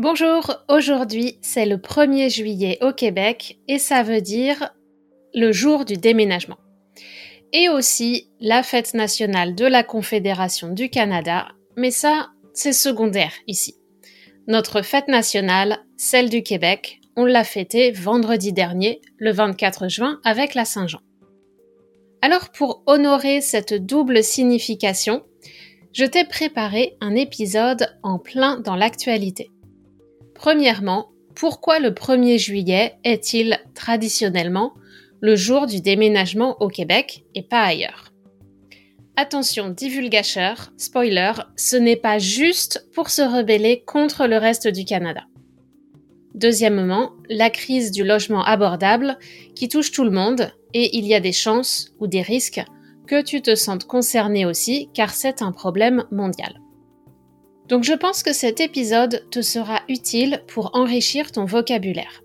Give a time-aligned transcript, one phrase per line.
[0.00, 4.70] Bonjour, aujourd'hui c'est le 1er juillet au Québec et ça veut dire
[5.34, 6.58] le jour du déménagement.
[7.52, 13.74] Et aussi la fête nationale de la Confédération du Canada, mais ça c'est secondaire ici.
[14.46, 20.54] Notre fête nationale, celle du Québec, on l'a fêtée vendredi dernier, le 24 juin, avec
[20.54, 21.00] la Saint-Jean.
[22.22, 25.24] Alors pour honorer cette double signification,
[25.92, 29.50] je t'ai préparé un épisode en plein dans l'actualité.
[30.38, 34.72] Premièrement, pourquoi le 1er juillet est-il traditionnellement
[35.20, 38.12] le jour du déménagement au Québec et pas ailleurs?
[39.16, 45.24] Attention, divulgateur, spoiler, ce n'est pas juste pour se rebeller contre le reste du Canada.
[46.36, 49.18] Deuxièmement, la crise du logement abordable
[49.56, 52.62] qui touche tout le monde et il y a des chances ou des risques
[53.08, 56.60] que tu te sentes concerné aussi car c'est un problème mondial.
[57.68, 62.22] Donc je pense que cet épisode te sera utile pour enrichir ton vocabulaire.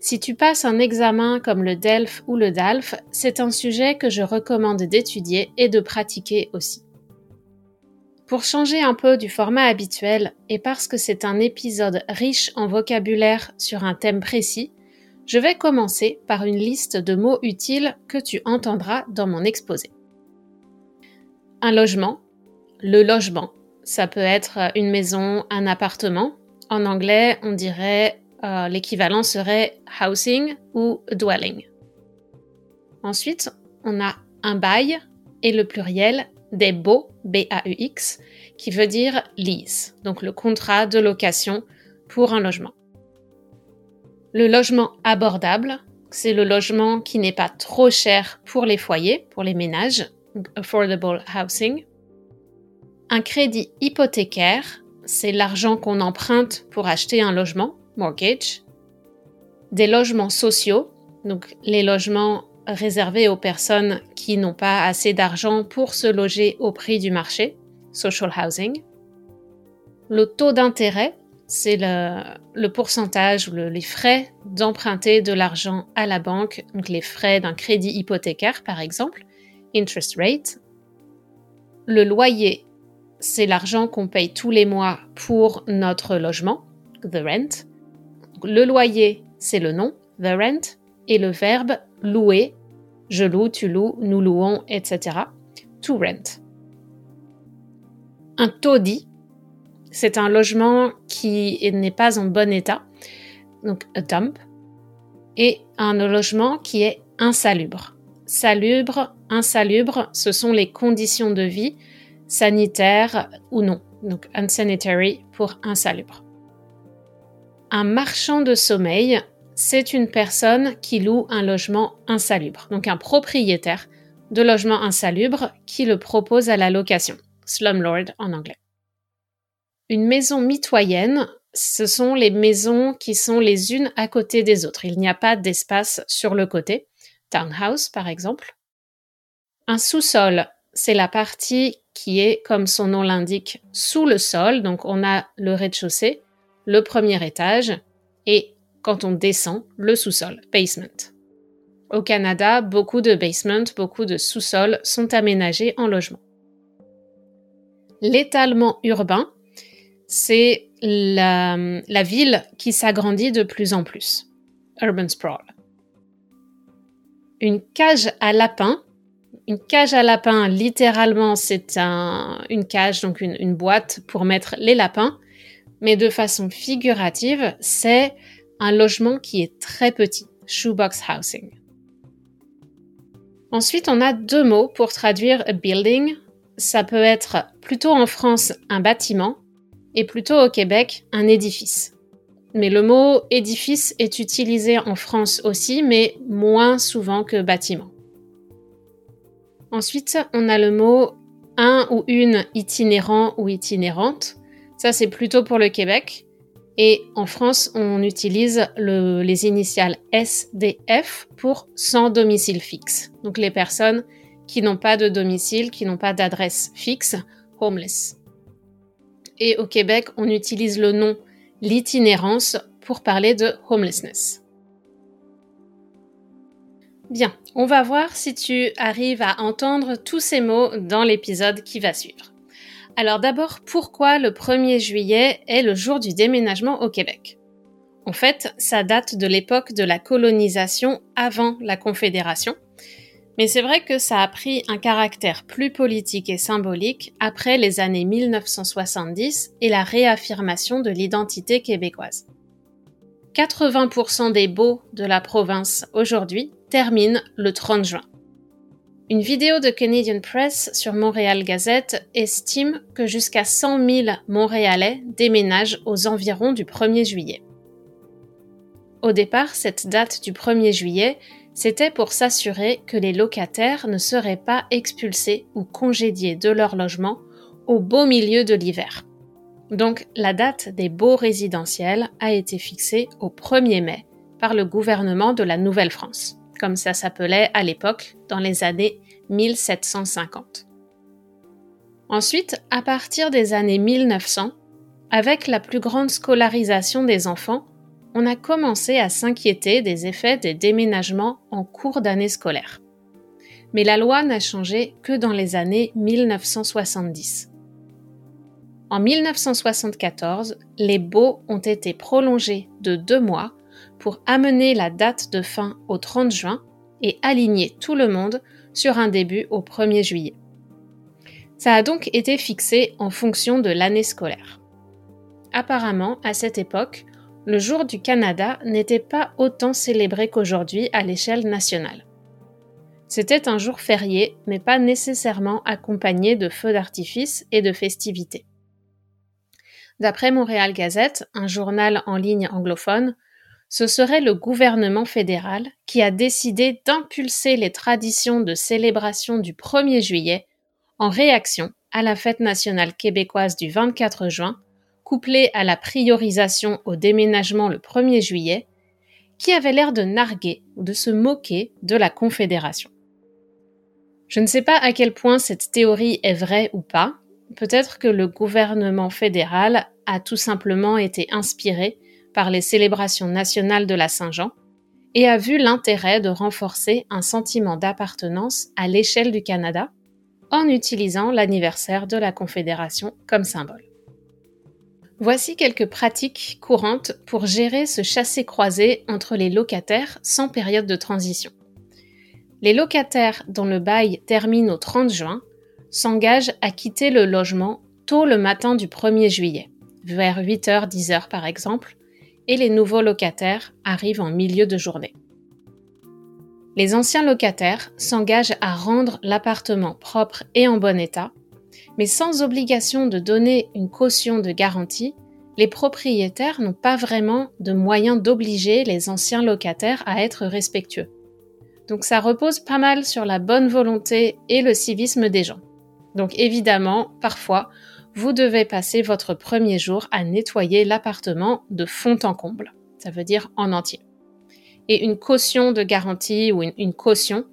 [0.00, 4.10] Si tu passes un examen comme le DELF ou le DALF, c'est un sujet que
[4.10, 6.82] je recommande d'étudier et de pratiquer aussi.
[8.26, 12.66] Pour changer un peu du format habituel et parce que c'est un épisode riche en
[12.66, 14.72] vocabulaire sur un thème précis,
[15.26, 19.90] je vais commencer par une liste de mots utiles que tu entendras dans mon exposé.
[21.60, 22.20] Un logement,
[22.80, 23.52] le logement,
[23.90, 26.36] ça peut être euh, une maison, un appartement.
[26.68, 31.66] En anglais, on dirait euh, l'équivalent serait housing ou dwelling.
[33.02, 33.50] Ensuite,
[33.84, 34.14] on a
[34.44, 35.00] un bail
[35.42, 38.20] et le pluriel des baux, B-A-U-X,
[38.56, 41.64] qui veut dire lease, donc le contrat de location
[42.08, 42.72] pour un logement.
[44.32, 45.80] Le logement abordable,
[46.12, 50.10] c'est le logement qui n'est pas trop cher pour les foyers, pour les ménages,
[50.54, 51.84] affordable housing.
[53.12, 58.62] Un crédit hypothécaire, c'est l'argent qu'on emprunte pour acheter un logement, mortgage.
[59.72, 60.92] Des logements sociaux,
[61.24, 66.70] donc les logements réservés aux personnes qui n'ont pas assez d'argent pour se loger au
[66.70, 67.56] prix du marché,
[67.90, 68.80] social housing.
[70.08, 71.16] Le taux d'intérêt,
[71.48, 77.40] c'est le, pourcentage ou les frais d'emprunter de l'argent à la banque, donc les frais
[77.40, 79.24] d'un crédit hypothécaire par exemple,
[79.74, 80.60] interest rate.
[81.86, 82.64] Le loyer,
[83.20, 86.62] c'est l'argent qu'on paye tous les mois pour notre logement,
[87.02, 87.66] the rent.
[88.42, 91.72] Le loyer, c'est le nom, the rent, et le verbe
[92.02, 92.54] louer,
[93.10, 95.18] je loue, tu loues, nous louons, etc.
[95.82, 96.40] To rent.
[98.38, 99.06] Un taudis,
[99.90, 102.82] c'est un logement qui n'est pas en bon état,
[103.64, 104.38] donc a dump,
[105.36, 107.96] et un logement qui est insalubre.
[108.24, 111.76] Salubre, insalubre, ce sont les conditions de vie
[112.30, 113.82] sanitaire ou non.
[114.02, 116.24] Donc unsanitary pour insalubre.
[117.70, 119.20] Un marchand de sommeil,
[119.54, 123.88] c'est une personne qui loue un logement insalubre, donc un propriétaire
[124.30, 128.56] de logement insalubre qui le propose à la location, slumlord en anglais.
[129.88, 134.84] Une maison mitoyenne, ce sont les maisons qui sont les unes à côté des autres.
[134.84, 136.86] Il n'y a pas d'espace sur le côté.
[137.28, 138.56] Townhouse, par exemple.
[139.66, 144.62] Un sous-sol, c'est la partie qui est, comme son nom l'indique, sous le sol.
[144.62, 146.22] Donc on a le rez-de-chaussée,
[146.66, 147.78] le premier étage
[148.26, 150.86] et quand on descend, le sous-sol, basement.
[151.90, 156.20] Au Canada, beaucoup de basements, beaucoup de sous-sols sont aménagés en logement.
[158.00, 159.30] L'étalement urbain,
[160.06, 161.56] c'est la,
[161.88, 164.26] la ville qui s'agrandit de plus en plus.
[164.80, 165.44] Urban sprawl.
[167.40, 168.82] Une cage à lapins.
[169.46, 174.54] Une cage à lapins, littéralement, c'est un, une cage, donc une, une boîte pour mettre
[174.58, 175.18] les lapins.
[175.80, 178.14] Mais de façon figurative, c'est
[178.58, 181.50] un logement qui est très petit, shoebox housing.
[183.52, 186.14] Ensuite, on a deux mots pour traduire a building.
[186.56, 189.36] Ça peut être plutôt en France un bâtiment
[189.94, 191.94] et plutôt au Québec un édifice.
[192.54, 197.90] Mais le mot édifice est utilisé en France aussi, mais moins souvent que bâtiment.
[199.72, 201.12] Ensuite, on a le mot
[201.56, 204.36] un ou une itinérant ou itinérante.
[204.78, 206.26] Ça, c'est plutôt pour le Québec.
[206.78, 213.12] Et en France, on utilise les initiales SDF pour sans domicile fixe.
[213.22, 214.04] Donc les personnes
[214.46, 217.16] qui n'ont pas de domicile, qui n'ont pas d'adresse fixe,
[217.60, 218.16] homeless.
[219.38, 221.16] Et au Québec, on utilise le nom
[221.60, 224.42] l'itinérance pour parler de homelessness.
[227.10, 231.80] Bien, on va voir si tu arrives à entendre tous ces mots dans l'épisode qui
[231.80, 232.32] va suivre.
[232.96, 237.36] Alors d'abord, pourquoi le 1er juillet est le jour du déménagement au Québec?
[238.06, 242.54] En fait, ça date de l'époque de la colonisation avant la Confédération,
[243.38, 247.80] mais c'est vrai que ça a pris un caractère plus politique et symbolique après les
[247.80, 252.29] années 1970 et la réaffirmation de l'identité québécoise.
[253.40, 258.02] 80% des baux de la province aujourd'hui terminent le 30 juin.
[259.08, 265.80] Une vidéo de Canadian Press sur Montréal Gazette estime que jusqu'à 100 000 Montréalais déménagent
[265.86, 267.42] aux environs du 1er juillet.
[269.00, 271.16] Au départ, cette date du 1er juillet
[271.54, 277.18] c'était pour s'assurer que les locataires ne seraient pas expulsés ou congédiés de leur logement
[277.66, 279.06] au beau milieu de l'hiver.
[279.70, 284.06] Donc la date des beaux résidentiels a été fixée au 1er mai
[284.40, 290.66] par le gouvernement de la Nouvelle-France, comme ça s'appelait à l'époque dans les années 1750.
[292.08, 294.50] Ensuite, à partir des années 1900,
[295.10, 297.66] avec la plus grande scolarisation des enfants,
[298.14, 302.80] on a commencé à s'inquiéter des effets des déménagements en cours d'année scolaire.
[303.72, 307.49] Mais la loi n'a changé que dans les années 1970.
[308.90, 313.52] En 1974, les baux ont été prolongés de deux mois
[314.00, 316.62] pour amener la date de fin au 30 juin
[317.00, 318.42] et aligner tout le monde
[318.74, 320.34] sur un début au 1er juillet.
[321.56, 324.60] Ça a donc été fixé en fonction de l'année scolaire.
[325.52, 327.04] Apparemment, à cette époque,
[327.46, 332.06] le jour du Canada n'était pas autant célébré qu'aujourd'hui à l'échelle nationale.
[333.06, 338.46] C'était un jour férié, mais pas nécessairement accompagné de feux d'artifice et de festivités.
[340.00, 343.16] D'après Montréal Gazette, un journal en ligne anglophone,
[343.68, 350.02] ce serait le gouvernement fédéral qui a décidé d'impulser les traditions de célébration du 1er
[350.02, 350.46] juillet
[350.98, 354.56] en réaction à la fête nationale québécoise du 24 juin
[355.10, 358.68] couplé à la priorisation au déménagement le 1er juillet,
[359.38, 362.90] qui avait l'air de narguer ou de se moquer de la Confédération.
[364.28, 367.16] Je ne sais pas à quel point cette théorie est vraie ou pas.
[367.56, 371.96] Peut-être que le gouvernement fédéral a tout simplement été inspiré
[372.34, 374.50] par les célébrations nationales de la Saint-Jean
[375.14, 379.90] et a vu l'intérêt de renforcer un sentiment d'appartenance à l'échelle du Canada
[380.50, 383.84] en utilisant l'anniversaire de la Confédération comme symbole.
[385.20, 391.52] Voici quelques pratiques courantes pour gérer ce chassé-croisé entre les locataires sans période de transition.
[392.62, 395.40] Les locataires dont le bail termine au 30 juin
[395.90, 399.69] s'engagent à quitter le logement tôt le matin du 1er juillet,
[400.04, 401.96] vers 8h, 10h par exemple,
[402.48, 405.14] et les nouveaux locataires arrivent en milieu de journée.
[406.76, 411.32] Les anciens locataires s'engagent à rendre l'appartement propre et en bon état
[411.98, 415.14] mais sans obligation de donner une caution de garantie,
[415.58, 421.10] les propriétaires n'ont pas vraiment de moyens d'obliger les anciens locataires à être respectueux.
[421.88, 425.60] Donc ça repose pas mal sur la bonne volonté et le civisme des gens.
[426.14, 427.68] Donc évidemment, parfois,
[428.14, 432.72] vous devez passer votre premier jour à nettoyer l'appartement de fond en comble.
[432.98, 434.00] Ça veut dire en entier.
[434.88, 437.44] Et une caution de garantie ou une, caution,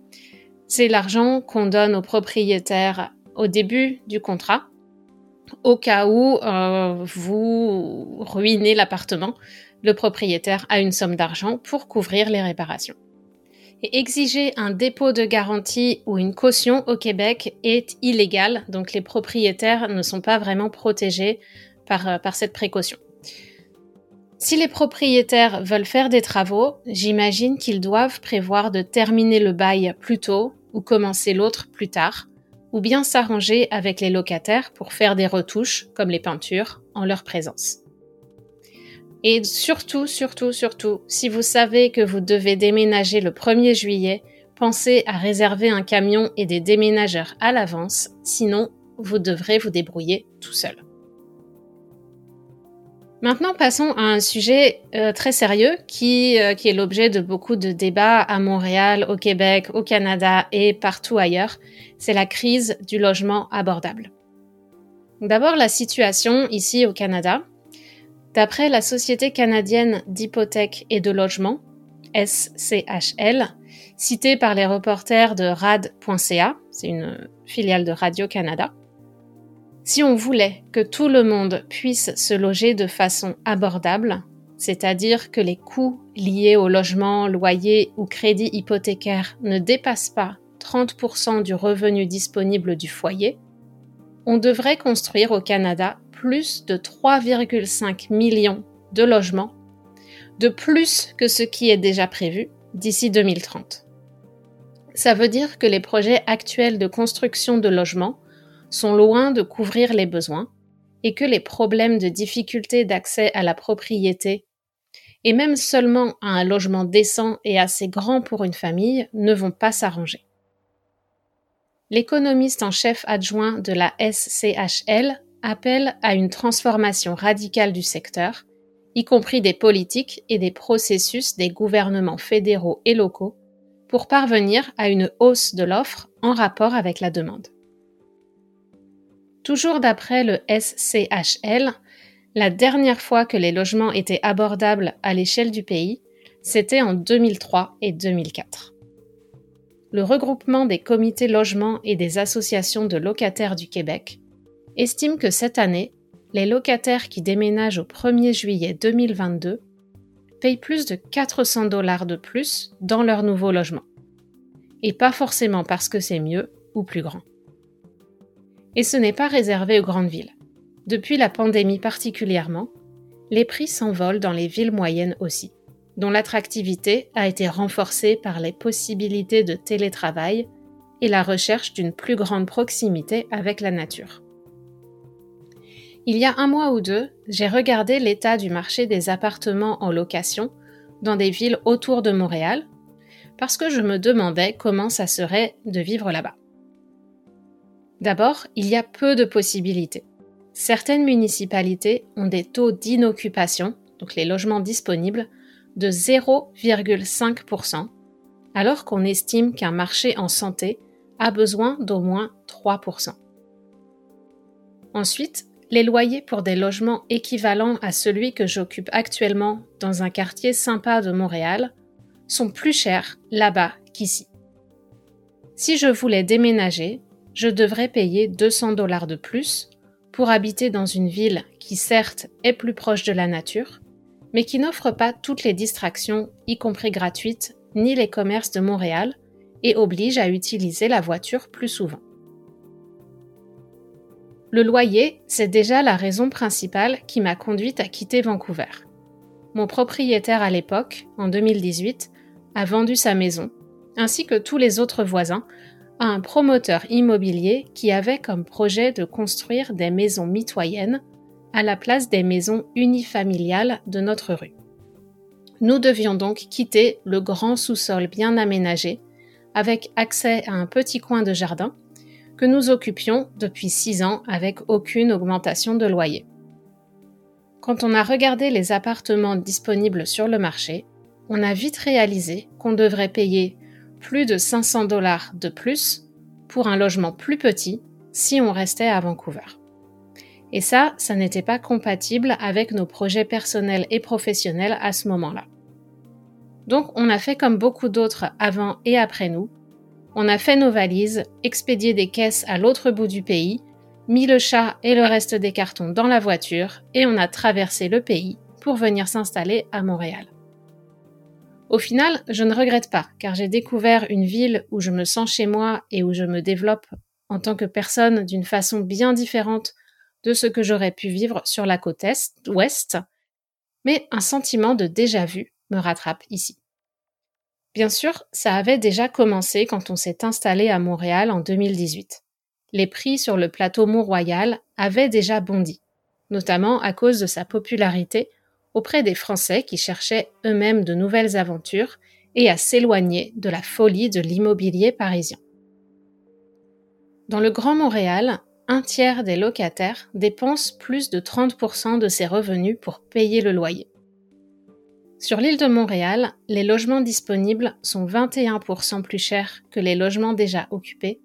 [0.68, 4.64] c'est l'argent qu'on donne aux propriétaires au début du contrat,
[5.64, 9.36] au cas où euh, vous ruinez l'appartement,
[9.84, 12.96] le propriétaire a une somme d'argent pour couvrir les réparations.
[13.84, 19.02] Et exiger un dépôt de garantie ou une caution au Québec est illégal, donc les
[19.02, 21.40] propriétaires ne sont pas vraiment protégés
[21.86, 22.98] par, euh, par cette précaution.
[24.40, 29.96] Si les propriétaires veulent faire des travaux, j'imagine qu'ils doivent prévoir de terminer le bail
[30.00, 32.28] plus tôt ou commencer l'autre plus tard,
[32.72, 37.24] ou bien s'arranger avec les locataires pour faire des retouches, comme les peintures, en leur
[37.24, 37.80] présence.
[39.24, 44.24] Et surtout, surtout, surtout, si vous savez que vous devez déménager le 1er juillet,
[44.56, 50.26] pensez à réserver un camion et des déménageurs à l'avance, sinon vous devrez vous débrouiller
[50.42, 50.84] tout seul.
[53.24, 57.72] Maintenant, passons à un sujet euh, très sérieux euh, qui est l'objet de beaucoup de
[57.72, 61.58] débats à Montréal, au Québec, au Canada et partout ailleurs.
[61.98, 64.12] C'est la crise du logement abordable.
[65.20, 67.42] D'abord, la situation ici au Canada.
[68.38, 71.60] D'après la Société canadienne d'hypothèques et de logement,
[72.14, 73.48] SCHL,
[73.96, 78.76] citée par les reporters de rad.ca, c'est une filiale de Radio-Canada,
[79.84, 84.24] si on voulait que tout le monde puisse se loger de façon abordable,
[84.58, 91.42] c'est-à-dire que les coûts liés au logement, loyer ou crédit hypothécaire ne dépassent pas 30%
[91.42, 93.40] du revenu disponible du foyer,
[94.28, 99.54] on devrait construire au Canada plus de 3,5 millions de logements,
[100.40, 103.86] de plus que ce qui est déjà prévu d'ici 2030.
[104.96, 108.20] Ça veut dire que les projets actuels de construction de logements
[108.70, 110.50] sont loin de couvrir les besoins
[111.04, 114.46] et que les problèmes de difficulté d'accès à la propriété
[115.24, 119.52] et même seulement à un logement décent et assez grand pour une famille ne vont
[119.52, 120.26] pas s'arranger.
[121.90, 128.46] L'économiste en chef adjoint de la SCHL appelle à une transformation radicale du secteur,
[128.96, 133.38] y compris des politiques et des processus des gouvernements fédéraux et locaux,
[133.88, 137.48] pour parvenir à une hausse de l'offre en rapport avec la demande.
[139.44, 141.72] Toujours d'après le SCHL,
[142.36, 146.02] la dernière fois que les logements étaient abordables à l'échelle du pays,
[146.42, 148.74] c'était en 2003 et 2004.
[149.94, 154.20] Le regroupement des comités logements et des associations de locataires du Québec
[154.78, 155.92] estime que cette année,
[156.34, 159.60] les locataires qui déménagent au 1er juillet 2022
[160.40, 163.82] payent plus de 400 dollars de plus dans leur nouveau logement.
[164.84, 167.22] Et pas forcément parce que c'est mieux ou plus grand.
[168.76, 170.36] Et ce n'est pas réservé aux grandes villes.
[170.86, 172.70] Depuis la pandémie particulièrement,
[173.32, 175.52] les prix s'envolent dans les villes moyennes aussi,
[175.98, 180.48] dont l'attractivité a été renforcée par les possibilités de télétravail
[181.02, 184.22] et la recherche d'une plus grande proximité avec la nature.
[186.10, 189.92] Il y a un mois ou deux, j'ai regardé l'état du marché des appartements en
[189.92, 190.54] location
[191.02, 192.66] dans des villes autour de Montréal,
[193.38, 196.36] parce que je me demandais comment ça serait de vivre là-bas.
[198.00, 200.06] D'abord, il y a peu de possibilités.
[200.54, 205.28] Certaines municipalités ont des taux d'inoccupation, donc les logements disponibles,
[205.76, 207.90] de 0,5%,
[208.56, 210.80] alors qu'on estime qu'un marché en santé
[211.20, 213.10] a besoin d'au moins 3%.
[214.94, 220.54] Ensuite, les loyers pour des logements équivalents à celui que j'occupe actuellement dans un quartier
[220.54, 221.74] sympa de Montréal
[222.28, 224.28] sont plus chers là-bas qu'ici.
[225.56, 227.02] Si je voulais déménager,
[227.34, 229.70] je devrais payer 200 dollars de plus
[230.12, 233.82] pour habiter dans une ville qui certes est plus proche de la nature,
[234.34, 239.16] mais qui n'offre pas toutes les distractions, y compris gratuites, ni les commerces de Montréal,
[239.64, 242.00] et oblige à utiliser la voiture plus souvent.
[244.52, 248.86] Le loyer, c'est déjà la raison principale qui m'a conduite à quitter Vancouver.
[249.56, 252.12] Mon propriétaire à l'époque, en 2018,
[252.56, 253.50] a vendu sa maison,
[253.98, 255.46] ainsi que tous les autres voisins,
[256.00, 261.02] à un promoteur immobilier qui avait comme projet de construire des maisons mitoyennes
[261.54, 264.54] à la place des maisons unifamiliales de notre rue.
[265.60, 269.00] Nous devions donc quitter le grand sous-sol bien aménagé,
[269.56, 271.76] avec accès à un petit coin de jardin,
[272.38, 276.26] que nous occupions depuis six ans avec aucune augmentation de loyer.
[277.62, 280.86] Quand on a regardé les appartements disponibles sur le marché,
[281.30, 283.58] on a vite réalisé qu'on devrait payer
[284.00, 286.06] plus de 500 dollars de plus
[286.48, 289.60] pour un logement plus petit si on restait à Vancouver.
[290.54, 295.46] Et ça, ça n'était pas compatible avec nos projets personnels et professionnels à ce moment-là.
[296.68, 299.50] Donc on a fait comme beaucoup d'autres avant et après nous.
[300.20, 303.62] On a fait nos valises, expédié des caisses à l'autre bout du pays,
[304.08, 307.88] mis le chat et le reste des cartons dans la voiture et on a traversé
[307.88, 310.26] le pays pour venir s'installer à Montréal.
[311.70, 315.32] Au final, je ne regrette pas, car j'ai découvert une ville où je me sens
[315.32, 316.88] chez moi et où je me développe
[317.30, 319.76] en tant que personne d'une façon bien différente
[320.24, 322.98] de ce que j'aurais pu vivre sur la côte est, ouest,
[323.86, 326.58] mais un sentiment de déjà-vu me rattrape ici.
[327.78, 332.24] Bien sûr, ça avait déjà commencé quand on s'est installé à Montréal en 2018.
[332.74, 335.80] Les prix sur le plateau Mont-Royal avaient déjà bondi,
[336.32, 338.30] notamment à cause de sa popularité
[338.74, 342.00] auprès des Français qui cherchaient eux-mêmes de nouvelles aventures
[342.34, 345.38] et à s'éloigner de la folie de l'immobilier parisien.
[347.30, 352.78] Dans le Grand Montréal, un tiers des locataires dépensent plus de 30% de ses revenus
[352.82, 353.88] pour payer le loyer.
[355.20, 360.68] Sur l'île de Montréal, les logements disponibles sont 21% plus chers que les logements déjà
[360.70, 361.22] occupés,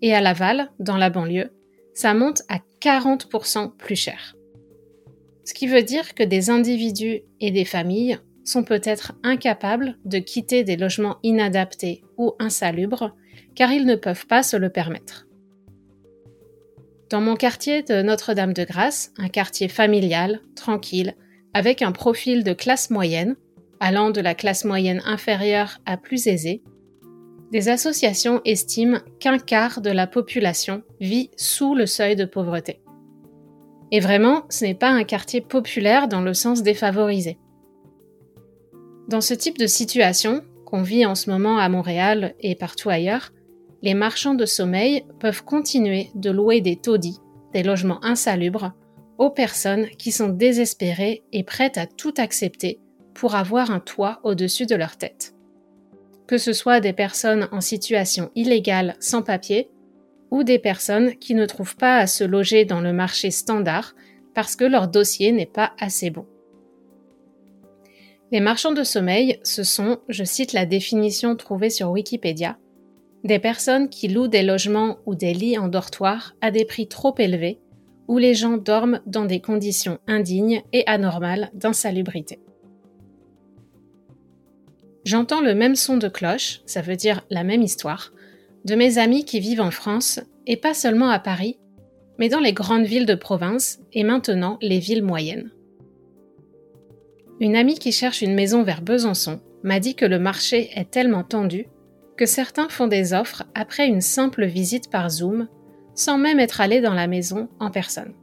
[0.00, 1.52] et à Laval, dans la banlieue,
[1.94, 4.34] ça monte à 40% plus cher.
[5.44, 10.64] Ce qui veut dire que des individus et des familles sont peut-être incapables de quitter
[10.64, 13.14] des logements inadaptés ou insalubres
[13.54, 15.26] car ils ne peuvent pas se le permettre.
[17.10, 21.14] Dans mon quartier de Notre-Dame-de-Grâce, un quartier familial, tranquille,
[21.54, 23.36] avec un profil de classe moyenne,
[23.80, 26.62] allant de la classe moyenne inférieure à plus aisée,
[27.52, 32.80] des associations estiment qu'un quart de la population vit sous le seuil de pauvreté.
[33.90, 37.38] Et vraiment, ce n'est pas un quartier populaire dans le sens défavorisé.
[39.08, 43.32] Dans ce type de situation, qu'on vit en ce moment à Montréal et partout ailleurs,
[43.82, 47.18] les marchands de sommeil peuvent continuer de louer des taudis,
[47.52, 48.72] des logements insalubres,
[49.18, 52.80] aux personnes qui sont désespérées et prêtes à tout accepter
[53.14, 55.34] pour avoir un toit au-dessus de leur tête.
[56.26, 59.70] Que ce soit des personnes en situation illégale sans papier
[60.30, 63.94] ou des personnes qui ne trouvent pas à se loger dans le marché standard
[64.34, 66.26] parce que leur dossier n'est pas assez bon.
[68.30, 72.56] Les marchands de sommeil, ce sont, je cite la définition trouvée sur Wikipédia,
[73.24, 77.14] des personnes qui louent des logements ou des lits en dortoir à des prix trop
[77.18, 77.60] élevés,
[78.08, 82.40] où les gens dorment dans des conditions indignes et anormales d'insalubrité.
[85.04, 88.12] J'entends le même son de cloche, ça veut dire la même histoire,
[88.64, 91.58] de mes amis qui vivent en France, et pas seulement à Paris,
[92.18, 95.50] mais dans les grandes villes de province et maintenant les villes moyennes.
[97.40, 101.24] Une amie qui cherche une maison vers Besançon m'a dit que le marché est tellement
[101.24, 101.66] tendu
[102.16, 105.48] que certains font des offres après une simple visite par Zoom,
[105.94, 108.14] sans même être allés dans la maison en personne.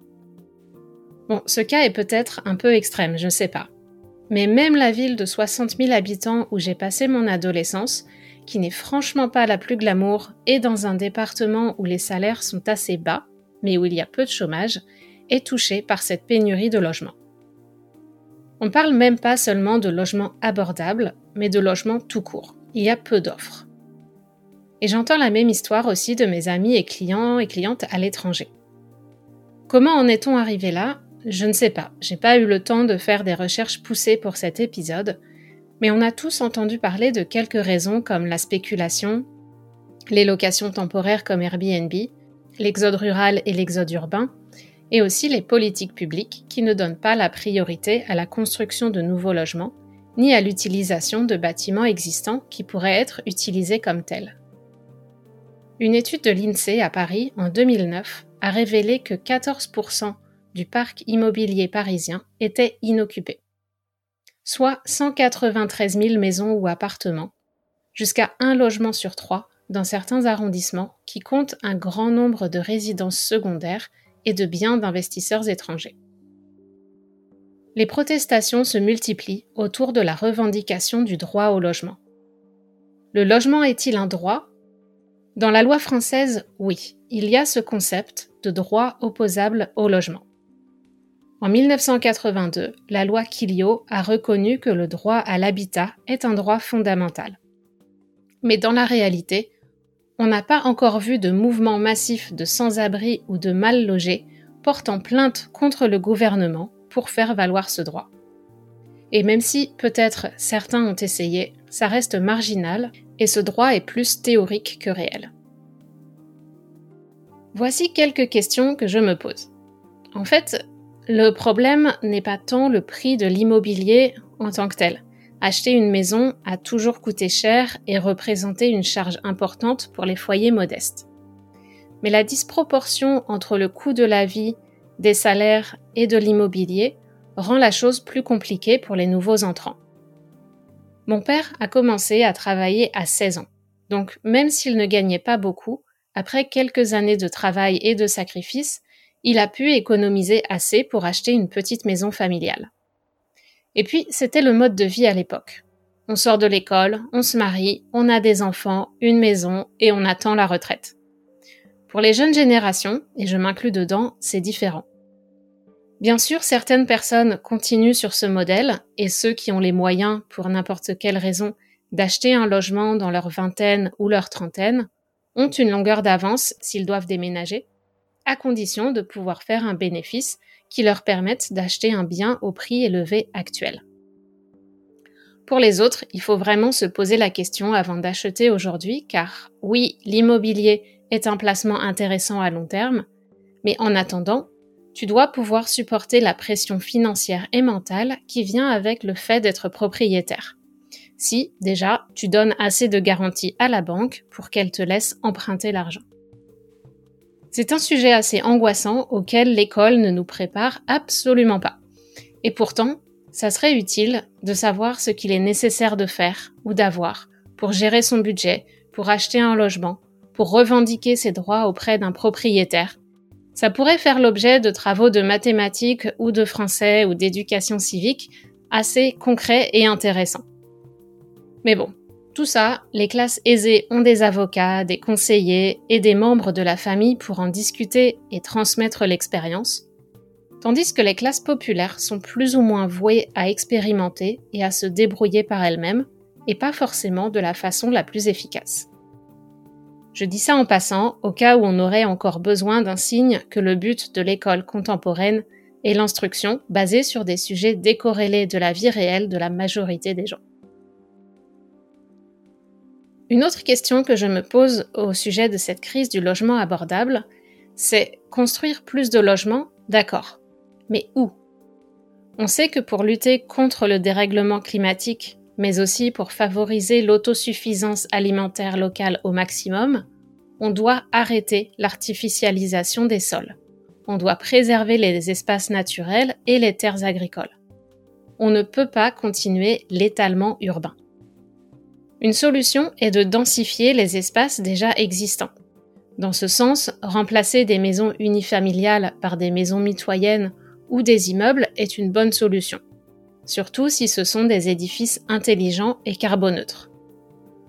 [1.27, 3.69] Bon, ce cas est peut-être un peu extrême, je ne sais pas.
[4.29, 8.05] Mais même la ville de 60 000 habitants où j'ai passé mon adolescence,
[8.45, 12.67] qui n'est franchement pas la plus glamour, et dans un département où les salaires sont
[12.67, 13.25] assez bas,
[13.61, 14.81] mais où il y a peu de chômage,
[15.29, 17.13] est touchée par cette pénurie de logements.
[18.59, 22.55] On parle même pas seulement de logements abordables, mais de logements tout court.
[22.73, 23.68] Il y a peu d'offres.
[24.81, 28.47] Et j'entends la même histoire aussi de mes amis et clients et clientes à l'étranger.
[29.67, 30.99] Comment en est-on arrivé là?
[31.25, 31.91] Je ne sais pas.
[31.99, 35.19] J'ai pas eu le temps de faire des recherches poussées pour cet épisode,
[35.81, 39.25] mais on a tous entendu parler de quelques raisons comme la spéculation,
[40.09, 41.93] les locations temporaires comme Airbnb,
[42.57, 44.31] l'exode rural et l'exode urbain,
[44.91, 49.01] et aussi les politiques publiques qui ne donnent pas la priorité à la construction de
[49.01, 49.73] nouveaux logements,
[50.17, 54.38] ni à l'utilisation de bâtiments existants qui pourraient être utilisés comme tels.
[55.81, 60.13] Une étude de l'INSEE à Paris en 2009 a révélé que 14%
[60.53, 63.39] du parc immobilier parisien était inoccupé,
[64.43, 67.31] soit 193 000 maisons ou appartements,
[67.93, 73.19] jusqu'à un logement sur trois dans certains arrondissements qui comptent un grand nombre de résidences
[73.19, 73.87] secondaires
[74.25, 75.95] et de biens d'investisseurs étrangers.
[77.77, 81.99] Les protestations se multiplient autour de la revendication du droit au logement.
[83.13, 84.49] Le logement est-il un droit?
[85.39, 90.23] Dans la loi française, oui, il y a ce concept de droit opposable au logement.
[91.39, 96.59] En 1982, la loi Quilliot a reconnu que le droit à l'habitat est un droit
[96.59, 97.39] fondamental.
[98.43, 99.49] Mais dans la réalité,
[100.19, 104.25] on n'a pas encore vu de mouvement massif de sans-abri ou de mal logés
[104.61, 108.09] portant plainte contre le gouvernement pour faire valoir ce droit.
[109.13, 114.21] Et même si peut-être certains ont essayé, ça reste marginal et ce droit est plus
[114.21, 115.31] théorique que réel.
[117.53, 119.51] Voici quelques questions que je me pose.
[120.13, 120.65] En fait,
[121.07, 125.03] le problème n'est pas tant le prix de l'immobilier en tant que tel.
[125.41, 130.51] Acheter une maison a toujours coûté cher et représenté une charge importante pour les foyers
[130.51, 131.07] modestes.
[132.03, 134.55] Mais la disproportion entre le coût de la vie,
[134.99, 136.97] des salaires et de l'immobilier
[137.37, 139.77] rend la chose plus compliquée pour les nouveaux entrants.
[141.09, 143.47] Mon père a commencé à travailler à 16 ans.
[143.89, 148.83] Donc même s'il ne gagnait pas beaucoup, après quelques années de travail et de sacrifice,
[149.23, 152.69] il a pu économiser assez pour acheter une petite maison familiale.
[153.73, 155.63] Et puis, c'était le mode de vie à l'époque.
[156.07, 160.05] On sort de l'école, on se marie, on a des enfants, une maison et on
[160.05, 160.95] attend la retraite.
[161.87, 164.85] Pour les jeunes générations, et je m'inclus dedans, c'est différent.
[166.01, 170.47] Bien sûr, certaines personnes continuent sur ce modèle, et ceux qui ont les moyens, pour
[170.47, 171.55] n'importe quelle raison,
[171.91, 174.87] d'acheter un logement dans leur vingtaine ou leur trentaine,
[175.35, 177.65] ont une longueur d'avance s'ils doivent déménager,
[178.25, 182.85] à condition de pouvoir faire un bénéfice qui leur permette d'acheter un bien au prix
[182.85, 183.83] élevé actuel.
[185.45, 189.97] Pour les autres, il faut vraiment se poser la question avant d'acheter aujourd'hui, car oui,
[190.05, 193.05] l'immobilier est un placement intéressant à long terme,
[193.65, 194.47] mais en attendant,
[194.99, 199.69] tu dois pouvoir supporter la pression financière et mentale qui vient avec le fait d'être
[199.69, 200.57] propriétaire.
[201.15, 205.71] Si, déjà, tu donnes assez de garanties à la banque pour qu'elle te laisse emprunter
[205.71, 206.01] l'argent.
[207.49, 211.77] C'est un sujet assez angoissant auquel l'école ne nous prépare absolument pas.
[212.43, 212.99] Et pourtant,
[213.31, 218.01] ça serait utile de savoir ce qu'il est nécessaire de faire ou d'avoir pour gérer
[218.01, 220.01] son budget, pour acheter un logement,
[220.33, 222.99] pour revendiquer ses droits auprès d'un propriétaire
[223.59, 228.29] ça pourrait faire l'objet de travaux de mathématiques ou de français ou d'éducation civique
[228.71, 230.45] assez concrets et intéressants.
[231.65, 231.91] Mais bon,
[232.33, 236.77] tout ça, les classes aisées ont des avocats, des conseillers et des membres de la
[236.77, 239.87] famille pour en discuter et transmettre l'expérience,
[240.61, 244.85] tandis que les classes populaires sont plus ou moins vouées à expérimenter et à se
[244.85, 246.05] débrouiller par elles-mêmes,
[246.47, 248.88] et pas forcément de la façon la plus efficace.
[250.19, 253.61] Je dis ça en passant, au cas où on aurait encore besoin d'un signe que
[253.61, 255.45] le but de l'école contemporaine
[255.85, 260.27] est l'instruction basée sur des sujets décorrélés de la vie réelle de la majorité des
[260.27, 260.41] gens.
[263.29, 267.23] Une autre question que je me pose au sujet de cette crise du logement abordable,
[267.77, 270.41] c'est construire plus de logements, d'accord.
[270.89, 271.31] Mais où?
[272.37, 278.77] On sait que pour lutter contre le dérèglement climatique mais aussi pour favoriser l'autosuffisance alimentaire
[278.77, 280.05] locale au maximum,
[280.61, 283.57] on doit arrêter l'artificialisation des sols.
[284.07, 287.59] On doit préserver les espaces naturels et les terres agricoles.
[288.39, 290.95] On ne peut pas continuer l'étalement urbain.
[292.21, 295.51] Une solution est de densifier les espaces déjà existants.
[296.17, 300.53] Dans ce sens, remplacer des maisons unifamiliales par des maisons mitoyennes
[300.89, 302.79] ou des immeubles est une bonne solution
[303.49, 306.91] surtout si ce sont des édifices intelligents et carboneutres.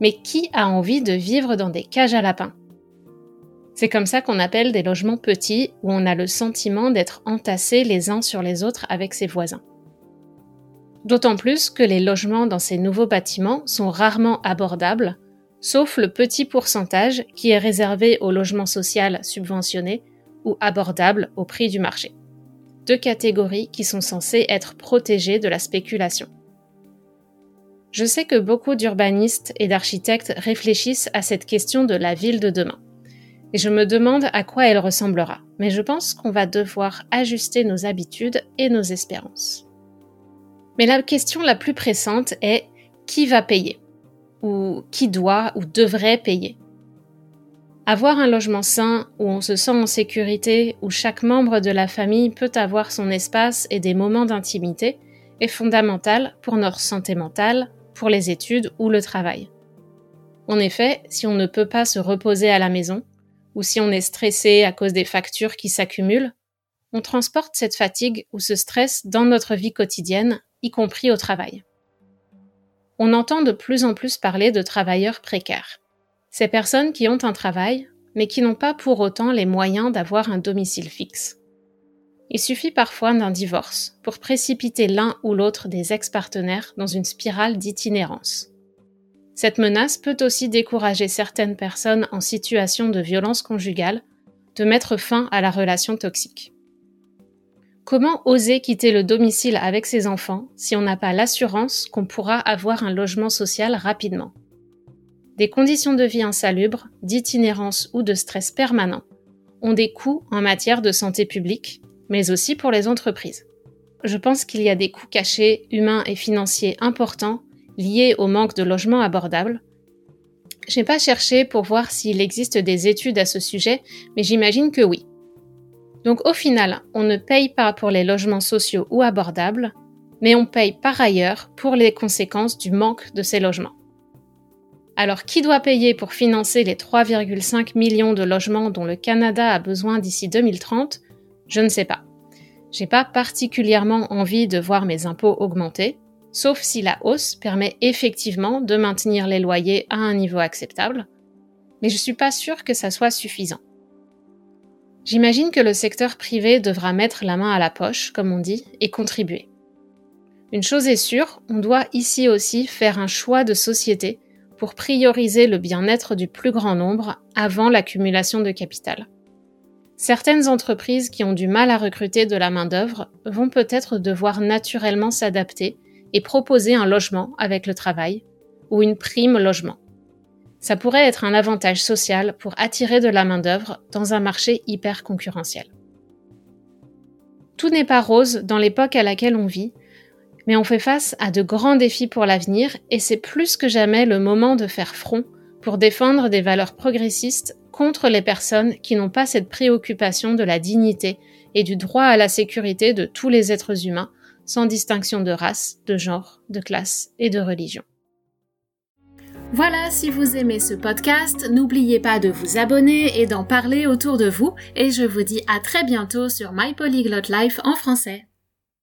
[0.01, 2.53] Mais qui a envie de vivre dans des cages à lapins?
[3.75, 7.83] C'est comme ça qu'on appelle des logements petits où on a le sentiment d'être entassés
[7.83, 9.63] les uns sur les autres avec ses voisins.
[11.07, 15.19] D'autant plus que les logements dans ces nouveaux bâtiments sont rarement abordables,
[15.63, 20.03] sauf le petit pourcentage qui est réservé au logement social subventionné
[20.45, 22.13] ou abordable au prix du marché
[22.87, 26.29] deux catégories qui sont censées être protégées de la spéculation.
[27.93, 32.51] Je sais que beaucoup d'urbanistes et d'architectes réfléchissent à cette question de la ville de
[32.51, 32.79] demain.
[33.53, 35.41] Et je me demande à quoi elle ressemblera.
[35.59, 39.67] Mais je pense qu'on va devoir ajuster nos habitudes et nos espérances.
[40.79, 42.67] Mais la question la plus pressante est
[43.07, 43.81] qui va payer?
[44.43, 46.57] Ou qui doit ou devrait payer?
[47.87, 51.89] Avoir un logement sain où on se sent en sécurité, où chaque membre de la
[51.89, 54.99] famille peut avoir son espace et des moments d'intimité,
[55.41, 59.51] est fondamental pour notre santé mentale, pour les études ou le travail.
[60.49, 63.03] En effet, si on ne peut pas se reposer à la maison,
[63.55, 66.33] ou si on est stressé à cause des factures qui s'accumulent,
[66.93, 71.65] on transporte cette fatigue ou ce stress dans notre vie quotidienne, y compris au travail.
[72.99, 75.81] On entend de plus en plus parler de travailleurs précaires.
[76.31, 80.31] Ces personnes qui ont un travail, mais qui n'ont pas pour autant les moyens d'avoir
[80.31, 81.37] un domicile fixe.
[82.31, 87.59] Il suffit parfois d'un divorce pour précipiter l'un ou l'autre des ex-partenaires dans une spirale
[87.59, 88.47] d'itinérance.
[89.35, 94.03] Cette menace peut aussi décourager certaines personnes en situation de violence conjugale
[94.55, 96.53] de mettre fin à la relation toxique.
[97.85, 102.39] Comment oser quitter le domicile avec ses enfants si on n'a pas l'assurance qu'on pourra
[102.39, 104.33] avoir un logement social rapidement?
[105.41, 109.05] Des conditions de vie insalubres, d'itinérance ou de stress permanent
[109.63, 113.47] ont des coûts en matière de santé publique, mais aussi pour les entreprises.
[114.05, 117.41] Je pense qu'il y a des coûts cachés, humains et financiers importants
[117.79, 119.63] liés au manque de logements abordables.
[120.69, 123.81] J'ai pas cherché pour voir s'il existe des études à ce sujet,
[124.19, 125.07] mais j'imagine que oui.
[126.05, 129.73] Donc au final, on ne paye pas pour les logements sociaux ou abordables,
[130.21, 133.80] mais on paye par ailleurs pour les conséquences du manque de ces logements.
[134.97, 139.59] Alors qui doit payer pour financer les 3,5 millions de logements dont le Canada a
[139.59, 141.01] besoin d'ici 2030
[141.47, 142.03] Je ne sais pas.
[142.71, 145.99] J'ai pas particulièrement envie de voir mes impôts augmenter,
[146.33, 151.07] sauf si la hausse permet effectivement de maintenir les loyers à un niveau acceptable,
[151.83, 153.61] mais je suis pas sûre que ça soit suffisant.
[155.05, 158.65] J'imagine que le secteur privé devra mettre la main à la poche, comme on dit,
[158.81, 159.49] et contribuer.
[160.53, 164.19] Une chose est sûre, on doit ici aussi faire un choix de société
[164.61, 169.09] pour prioriser le bien-être du plus grand nombre avant l'accumulation de capital.
[169.97, 175.11] Certaines entreprises qui ont du mal à recruter de la main-d'œuvre vont peut-être devoir naturellement
[175.11, 175.79] s'adapter
[176.13, 178.23] et proposer un logement avec le travail
[178.69, 179.79] ou une prime logement.
[180.59, 185.05] Ça pourrait être un avantage social pour attirer de la main-d'œuvre dans un marché hyper
[185.05, 185.65] concurrentiel.
[187.57, 189.73] Tout n'est pas rose dans l'époque à laquelle on vit,
[190.51, 194.05] mais on fait face à de grands défis pour l'avenir et c'est plus que jamais
[194.05, 195.23] le moment de faire front
[195.63, 200.59] pour défendre des valeurs progressistes contre les personnes qui n'ont pas cette préoccupation de la
[200.59, 201.21] dignité
[201.55, 204.11] et du droit à la sécurité de tous les êtres humains,
[204.45, 207.85] sans distinction de race, de genre, de classe et de religion.
[209.53, 214.19] Voilà, si vous aimez ce podcast, n'oubliez pas de vous abonner et d'en parler autour
[214.19, 218.25] de vous, et je vous dis à très bientôt sur My Polyglot Life en français.